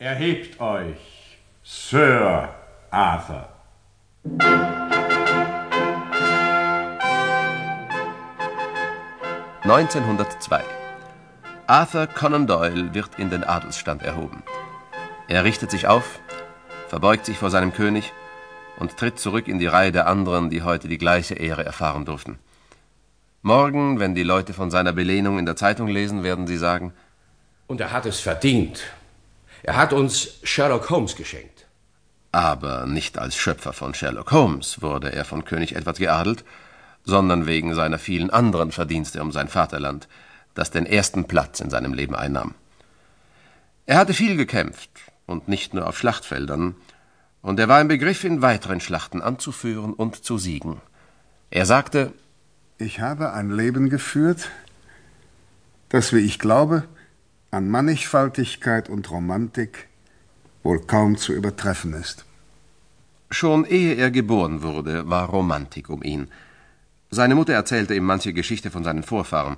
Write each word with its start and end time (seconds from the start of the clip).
Erhebt 0.00 0.58
euch, 0.62 0.96
Sir 1.62 2.48
Arthur. 2.90 3.50
1902. 9.62 10.64
Arthur 11.66 12.06
Conan 12.06 12.46
Doyle 12.46 12.94
wird 12.94 13.18
in 13.18 13.28
den 13.28 13.44
Adelsstand 13.44 14.02
erhoben. 14.02 14.42
Er 15.28 15.44
richtet 15.44 15.70
sich 15.70 15.86
auf, 15.86 16.18
verbeugt 16.88 17.26
sich 17.26 17.36
vor 17.36 17.50
seinem 17.50 17.74
König 17.74 18.14
und 18.78 18.96
tritt 18.96 19.18
zurück 19.18 19.48
in 19.48 19.58
die 19.58 19.66
Reihe 19.66 19.92
der 19.92 20.06
anderen, 20.06 20.48
die 20.48 20.62
heute 20.62 20.88
die 20.88 20.96
gleiche 20.96 21.34
Ehre 21.34 21.66
erfahren 21.66 22.06
durften. 22.06 22.38
Morgen, 23.42 24.00
wenn 24.00 24.14
die 24.14 24.22
Leute 24.22 24.54
von 24.54 24.70
seiner 24.70 24.94
Belehnung 24.94 25.38
in 25.38 25.44
der 25.44 25.56
Zeitung 25.56 25.88
lesen, 25.88 26.22
werden 26.22 26.46
sie 26.46 26.56
sagen, 26.56 26.94
Und 27.66 27.82
er 27.82 27.92
hat 27.92 28.06
es 28.06 28.20
verdient. 28.20 28.82
Er 29.62 29.76
hat 29.76 29.92
uns 29.92 30.38
Sherlock 30.42 30.90
Holmes 30.90 31.16
geschenkt. 31.16 31.66
aber 32.32 32.86
nicht 32.86 33.18
als 33.18 33.34
Schöpfer 33.36 33.72
von 33.72 33.92
Sherlock 33.92 34.30
Holmes 34.30 34.82
wurde 34.82 35.12
er 35.12 35.24
von 35.24 35.44
König 35.44 35.74
Edward 35.74 35.98
geadelt, 35.98 36.44
sondern 37.04 37.46
wegen 37.46 37.74
seiner 37.74 37.98
vielen 37.98 38.30
anderen 38.30 38.70
Verdienste 38.72 39.20
um 39.20 39.32
sein 39.32 39.48
Vaterland, 39.48 40.08
das 40.54 40.70
den 40.70 40.86
ersten 40.86 41.24
Platz 41.24 41.60
in 41.60 41.70
seinem 41.70 41.92
Leben 41.92 42.14
einnahm. 42.14 42.54
Er 43.86 43.98
hatte 43.98 44.14
viel 44.14 44.36
gekämpft, 44.36 44.90
und 45.26 45.48
nicht 45.48 45.74
nur 45.74 45.86
auf 45.86 45.98
Schlachtfeldern, 45.98 46.76
und 47.42 47.58
er 47.58 47.68
war 47.68 47.80
im 47.80 47.88
Begriff, 47.88 48.24
in 48.24 48.42
weiteren 48.42 48.80
Schlachten 48.80 49.22
anzuführen 49.22 49.94
und 49.94 50.24
zu 50.24 50.38
siegen. 50.38 50.80
Er 51.50 51.66
sagte, 51.66 52.12
Ich 52.78 53.00
habe 53.00 53.32
ein 53.32 53.50
Leben 53.50 53.90
geführt, 53.90 54.48
das, 55.88 56.12
wie 56.12 56.20
ich 56.20 56.38
glaube, 56.38 56.84
an 57.50 57.68
Mannigfaltigkeit 57.68 58.88
und 58.88 59.10
Romantik 59.10 59.88
wohl 60.62 60.80
kaum 60.80 61.16
zu 61.16 61.32
übertreffen 61.32 61.94
ist. 61.94 62.24
Schon 63.30 63.64
ehe 63.64 63.94
er 63.94 64.10
geboren 64.10 64.62
wurde, 64.62 65.08
war 65.08 65.28
Romantik 65.28 65.88
um 65.88 66.02
ihn. 66.02 66.28
Seine 67.10 67.34
Mutter 67.34 67.54
erzählte 67.54 67.94
ihm 67.94 68.04
manche 68.04 68.32
Geschichte 68.32 68.70
von 68.70 68.84
seinen 68.84 69.02
Vorfahren, 69.02 69.56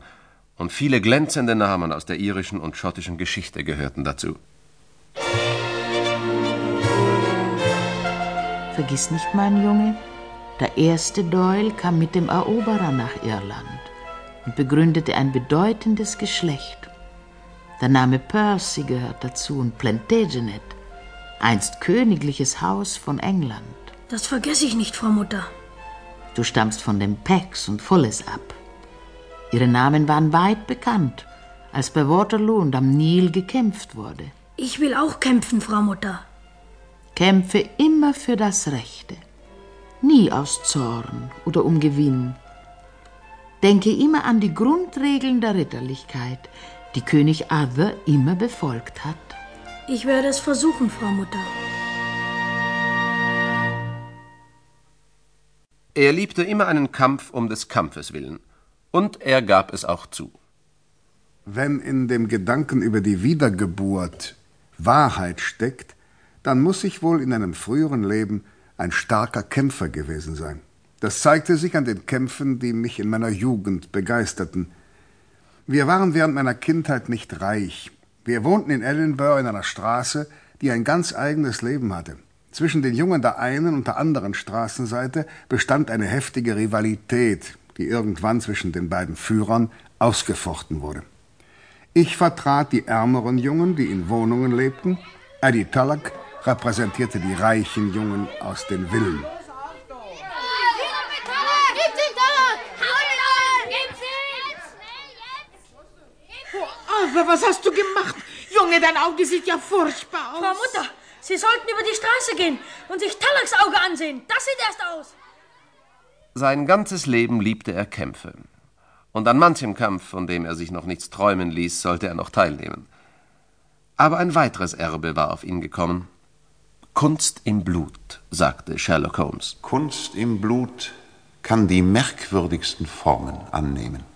und 0.56 0.70
viele 0.70 1.00
glänzende 1.00 1.54
Namen 1.54 1.92
aus 1.92 2.06
der 2.06 2.18
irischen 2.18 2.60
und 2.60 2.76
schottischen 2.76 3.16
Geschichte 3.16 3.64
gehörten 3.64 4.04
dazu. 4.04 4.36
Vergiss 8.74 9.10
nicht, 9.10 9.26
mein 9.34 9.62
Junge, 9.62 9.96
der 10.60 10.76
erste 10.78 11.24
Doyle 11.24 11.72
kam 11.72 11.98
mit 11.98 12.14
dem 12.14 12.28
Eroberer 12.28 12.92
nach 12.92 13.22
Irland 13.24 13.80
und 14.46 14.56
begründete 14.56 15.14
ein 15.14 15.32
bedeutendes 15.32 16.18
Geschlecht. 16.18 16.91
Der 17.82 17.88
Name 17.88 18.20
Percy 18.20 18.84
gehört 18.84 19.24
dazu 19.24 19.58
und 19.58 19.76
Plantagenet, 19.76 20.62
einst 21.40 21.80
königliches 21.80 22.62
Haus 22.62 22.96
von 22.96 23.18
England. 23.18 23.64
Das 24.08 24.24
vergesse 24.24 24.64
ich 24.64 24.76
nicht, 24.76 24.94
Frau 24.94 25.08
Mutter. 25.08 25.44
Du 26.36 26.44
stammst 26.44 26.80
von 26.80 27.00
den 27.00 27.16
Pecks 27.16 27.68
und 27.68 27.82
Folles 27.82 28.24
ab. 28.28 28.54
Ihre 29.50 29.66
Namen 29.66 30.06
waren 30.06 30.32
weit 30.32 30.68
bekannt, 30.68 31.26
als 31.72 31.90
bei 31.90 32.08
Waterloo 32.08 32.58
und 32.58 32.76
am 32.76 32.96
Nil 32.96 33.32
gekämpft 33.32 33.96
wurde. 33.96 34.26
Ich 34.56 34.78
will 34.78 34.94
auch 34.94 35.18
kämpfen, 35.18 35.60
Frau 35.60 35.82
Mutter. 35.82 36.20
Kämpfe 37.16 37.68
immer 37.78 38.14
für 38.14 38.36
das 38.36 38.70
Rechte, 38.70 39.16
nie 40.02 40.30
aus 40.30 40.62
Zorn 40.62 41.32
oder 41.44 41.64
um 41.64 41.80
Gewinn. 41.80 42.36
Denke 43.64 43.90
immer 43.90 44.24
an 44.24 44.38
die 44.38 44.54
Grundregeln 44.54 45.40
der 45.40 45.56
Ritterlichkeit, 45.56 46.48
die 46.94 47.00
König 47.00 47.50
Arthur 47.50 47.94
immer 48.06 48.34
befolgt 48.36 49.04
hat. 49.04 49.16
Ich 49.88 50.06
werde 50.06 50.28
es 50.28 50.38
versuchen, 50.38 50.90
Frau 50.90 51.10
Mutter. 51.10 51.38
Er 55.94 56.12
liebte 56.12 56.42
immer 56.42 56.66
einen 56.66 56.92
Kampf 56.92 57.30
um 57.30 57.48
des 57.48 57.68
Kampfes 57.68 58.12
willen, 58.12 58.40
und 58.90 59.20
er 59.20 59.42
gab 59.42 59.74
es 59.74 59.84
auch 59.84 60.06
zu. 60.06 60.32
Wenn 61.44 61.80
in 61.80 62.08
dem 62.08 62.28
Gedanken 62.28 62.82
über 62.82 63.00
die 63.00 63.22
Wiedergeburt 63.22 64.36
Wahrheit 64.78 65.40
steckt, 65.40 65.96
dann 66.42 66.60
muss 66.60 66.84
ich 66.84 67.02
wohl 67.02 67.20
in 67.20 67.32
einem 67.32 67.54
früheren 67.54 68.04
Leben 68.04 68.44
ein 68.76 68.92
starker 68.92 69.42
Kämpfer 69.42 69.88
gewesen 69.88 70.34
sein. 70.34 70.60
Das 71.00 71.20
zeigte 71.20 71.56
sich 71.56 71.76
an 71.76 71.84
den 71.84 72.06
Kämpfen, 72.06 72.58
die 72.58 72.72
mich 72.72 73.00
in 73.00 73.08
meiner 73.08 73.28
Jugend 73.28 73.92
begeisterten. 73.92 74.70
Wir 75.68 75.86
waren 75.86 76.12
während 76.12 76.34
meiner 76.34 76.54
Kindheit 76.54 77.08
nicht 77.08 77.40
reich. 77.40 77.92
Wir 78.24 78.42
wohnten 78.42 78.70
in 78.72 78.82
Edinburgh 78.82 79.38
in 79.38 79.46
einer 79.46 79.62
Straße, 79.62 80.28
die 80.60 80.72
ein 80.72 80.82
ganz 80.82 81.14
eigenes 81.14 81.62
Leben 81.62 81.94
hatte. 81.94 82.16
Zwischen 82.50 82.82
den 82.82 82.94
Jungen 82.94 83.22
der 83.22 83.38
einen 83.38 83.74
und 83.74 83.86
der 83.86 83.96
anderen 83.96 84.34
Straßenseite 84.34 85.24
bestand 85.48 85.90
eine 85.90 86.06
heftige 86.06 86.56
Rivalität, 86.56 87.56
die 87.78 87.84
irgendwann 87.84 88.40
zwischen 88.40 88.72
den 88.72 88.88
beiden 88.88 89.14
Führern 89.14 89.70
ausgefochten 90.00 90.82
wurde. 90.82 91.02
Ich 91.94 92.16
vertrat 92.16 92.72
die 92.72 92.86
ärmeren 92.86 93.38
Jungen, 93.38 93.76
die 93.76 93.86
in 93.86 94.08
Wohnungen 94.08 94.52
lebten. 94.52 94.98
Eddie 95.40 95.64
Tullock 95.64 96.10
repräsentierte 96.44 97.20
die 97.20 97.34
reichen 97.34 97.94
Jungen 97.94 98.26
aus 98.40 98.66
den 98.66 98.88
Villen. 98.88 99.24
Aber 107.12 107.28
was 107.28 107.44
hast 107.44 107.64
du 107.64 107.70
gemacht? 107.70 108.16
Junge, 108.50 108.80
dein 108.80 108.96
Auge 108.96 109.24
sieht 109.26 109.46
ja 109.46 109.58
furchtbar 109.58 110.34
aus. 110.34 110.38
Frau 110.38 110.54
Mutter, 110.54 110.90
Sie 111.20 111.36
sollten 111.36 111.68
über 111.68 111.82
die 111.88 111.94
Straße 111.94 112.36
gehen 112.36 112.58
und 112.88 113.00
sich 113.00 113.16
Tallaks 113.16 113.52
Auge 113.64 113.76
ansehen. 113.80 114.22
Das 114.26 114.44
sieht 114.44 114.58
erst 114.66 114.80
aus. 114.84 115.14
Sein 116.34 116.66
ganzes 116.66 117.06
Leben 117.06 117.40
liebte 117.40 117.72
er 117.72 117.86
Kämpfe. 117.86 118.34
Und 119.12 119.28
an 119.28 119.38
manchem 119.38 119.74
Kampf, 119.74 120.02
von 120.02 120.26
dem 120.26 120.44
er 120.44 120.56
sich 120.56 120.70
noch 120.70 120.84
nichts 120.84 121.10
träumen 121.10 121.50
ließ, 121.50 121.80
sollte 121.82 122.08
er 122.08 122.14
noch 122.14 122.30
teilnehmen. 122.30 122.88
Aber 123.96 124.18
ein 124.18 124.34
weiteres 124.34 124.74
Erbe 124.74 125.14
war 125.14 125.32
auf 125.32 125.44
ihn 125.44 125.60
gekommen. 125.60 126.08
Kunst 126.94 127.42
im 127.44 127.62
Blut, 127.62 128.20
sagte 128.30 128.78
Sherlock 128.78 129.18
Holmes. 129.18 129.58
Kunst 129.62 130.14
im 130.16 130.40
Blut 130.40 130.92
kann 131.42 131.68
die 131.68 131.82
merkwürdigsten 131.82 132.86
Formen 132.86 133.38
annehmen. 133.52 134.11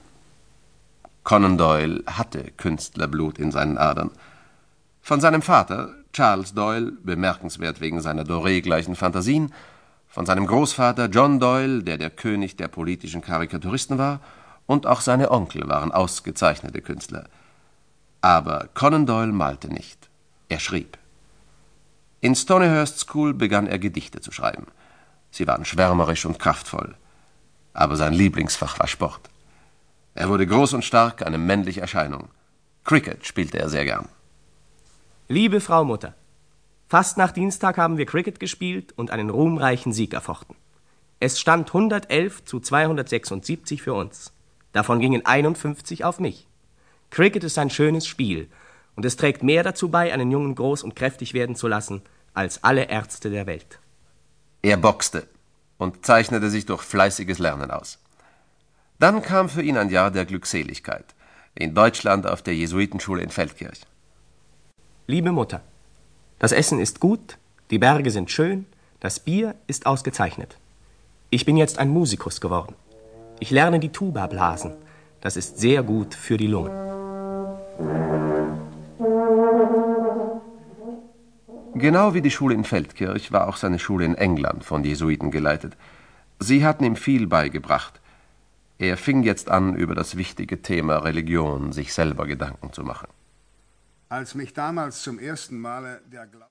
Conan 1.27 1.59
Doyle 1.59 2.05
hatte 2.07 2.53
Künstlerblut 2.57 3.41
in 3.41 3.51
seinen 3.51 3.79
Adern. 3.79 4.13
Von 5.03 5.21
seinem 5.21 5.43
Vater, 5.43 5.93
Charles 6.13 6.55
Doyle, 6.55 6.93
bemerkenswert 7.03 7.81
wegen 7.81 8.01
seiner 8.01 8.23
Doré-gleichen 8.23 8.95
Fantasien, 8.95 9.53
von 10.07 10.25
seinem 10.25 10.47
Großvater 10.47 11.07
John 11.07 11.41
Doyle, 11.41 11.83
der 11.83 11.99
der 11.99 12.11
König 12.11 12.57
der 12.57 12.69
politischen 12.69 13.23
Karikaturisten 13.23 13.99
war, 13.99 14.21
und 14.67 14.87
auch 14.87 15.01
seine 15.01 15.33
Onkel 15.33 15.69
waren 15.69 15.91
ausgezeichnete 15.91 16.81
Künstler. 16.81 17.25
Aber 18.21 18.69
Conan 18.75 19.05
Doyle 19.05 19.33
malte 19.33 19.67
nicht. 19.67 20.09
Er 20.49 20.61
schrieb. 20.61 20.97
In 22.21 22.37
Stonyhurst 22.37 23.01
School 23.01 23.35
begann 23.35 23.67
er 23.67 23.81
Gedichte 23.81 24.21
zu 24.21 24.31
schreiben. 24.31 24.69
Sie 25.33 25.49
waren 25.49 25.65
schwärmerisch 25.65 26.25
und 26.25 26.39
kraftvoll. 26.39 26.95
Aber 27.73 27.97
sein 27.97 28.13
Lieblingsfach 28.13 28.79
war 28.79 28.87
Sport. 28.87 29.29
Er 30.17 30.31
wurde 30.31 30.47
groß 30.47 30.73
und 30.73 30.83
stark, 30.83 31.27
eine 31.27 31.37
männliche 31.37 31.83
Erscheinung. 31.83 32.31
Cricket 32.85 33.27
spielte 33.27 33.59
er 33.59 33.69
sehr 33.69 33.85
gern. 33.85 34.09
Liebe 35.29 35.61
Frau 35.61 35.85
Mutter, 35.85 36.15
fast 36.89 37.19
nach 37.19 37.33
Dienstag 37.33 37.77
haben 37.77 37.99
wir 37.99 38.07
Cricket 38.07 38.41
gespielt 38.41 38.95
und 38.97 39.11
einen 39.11 39.29
ruhmreichen 39.29 39.93
Sieg 39.93 40.15
erfochten. 40.15 40.57
Es 41.21 41.39
stand 41.39 41.69
111 41.69 42.47
zu 42.47 42.61
276 42.61 43.83
für 43.83 43.93
uns. 43.93 44.33
Davon 44.73 45.01
gingen 45.01 45.27
51 45.27 46.05
auf 46.05 46.19
mich. 46.19 46.47
Cricket 47.11 47.45
ist 47.45 47.59
ein 47.59 47.69
schönes 47.69 48.07
Spiel 48.07 48.49
und 48.95 49.05
es 49.05 49.17
trägt 49.17 49.43
mehr 49.43 49.65
dazu 49.65 49.91
bei, 49.91 50.15
einen 50.15 50.31
Jungen 50.31 50.55
groß 50.55 50.83
und 50.83 50.97
kräftig 50.97 51.35
werden 51.35 51.57
zu 51.57 51.69
lassen, 51.69 52.01
als 52.33 52.65
alle 52.65 52.85
Ärzte 52.85 53.29
der 53.29 53.47
Welt. 53.47 53.81
Er 54.63 54.79
boxte 54.79 55.29
und 55.77 56.07
zeichnete 56.07 56.49
sich 56.49 56.65
durch 56.65 56.83
fleißiges 56.83 57.39
Lernen 57.39 57.71
aus. 57.71 57.99
Dann 58.99 59.21
kam 59.21 59.49
für 59.49 59.63
ihn 59.63 59.77
ein 59.77 59.91
Jahr 59.91 60.11
der 60.11 60.25
Glückseligkeit, 60.25 61.05
in 61.55 61.75
Deutschland 61.75 62.27
auf 62.27 62.41
der 62.41 62.55
Jesuitenschule 62.55 63.23
in 63.23 63.29
Feldkirch. 63.29 63.81
Liebe 65.07 65.33
Mutter, 65.33 65.61
das 66.39 66.53
Essen 66.53 66.81
ist 66.81 66.99
gut, 66.99 67.37
die 67.71 67.79
Berge 67.79 68.11
sind 68.11 68.31
schön, 68.31 68.65
das 69.01 69.21
Bier 69.21 69.55
ist 69.67 69.85
ausgezeichnet. 69.85 70.57
Ich 71.29 71.45
bin 71.45 71.59
jetzt 71.59 71.79
ein 71.79 71.91
Musikus 71.91 72.41
geworden. 72.41 72.75
Ich 73.39 73.51
lerne 73.51 73.81
die 73.81 73.91
Tuba 73.91 74.27
blasen. 74.29 74.73
Das 75.21 75.37
ist 75.37 75.59
sehr 75.59 75.83
gut 75.83 76.15
für 76.15 76.39
die 76.39 76.47
Lungen. 76.47 76.73
Genau 81.75 82.15
wie 82.15 82.23
die 82.23 82.31
Schule 82.31 82.55
in 82.55 82.65
Feldkirch 82.65 83.33
war 83.33 83.49
auch 83.49 83.57
seine 83.59 83.79
Schule 83.79 84.07
in 84.07 84.15
England 84.15 84.65
von 84.65 84.85
Jesuiten 84.85 85.31
geleitet. 85.31 85.77
Sie 86.39 86.65
hatten 86.65 86.85
ihm 86.85 86.97
viel 86.97 87.27
beigebracht. 87.27 88.01
Er 88.79 88.99
fing 88.99 89.23
jetzt 89.23 89.51
an, 89.51 89.75
über 89.75 89.95
das 89.95 90.17
wichtige 90.17 90.61
Thema 90.61 90.99
Religion 90.99 91.73
sich 91.73 91.95
selber 91.95 92.27
Gedanken 92.27 92.73
zu 92.75 92.83
machen. 92.83 93.09
Als 94.11 94.35
mich 94.35 94.53
damals 94.53 95.03
zum 95.03 95.19
ersten 95.19 95.59
Male 95.59 96.03
der 96.13 96.27
Gla 96.27 96.45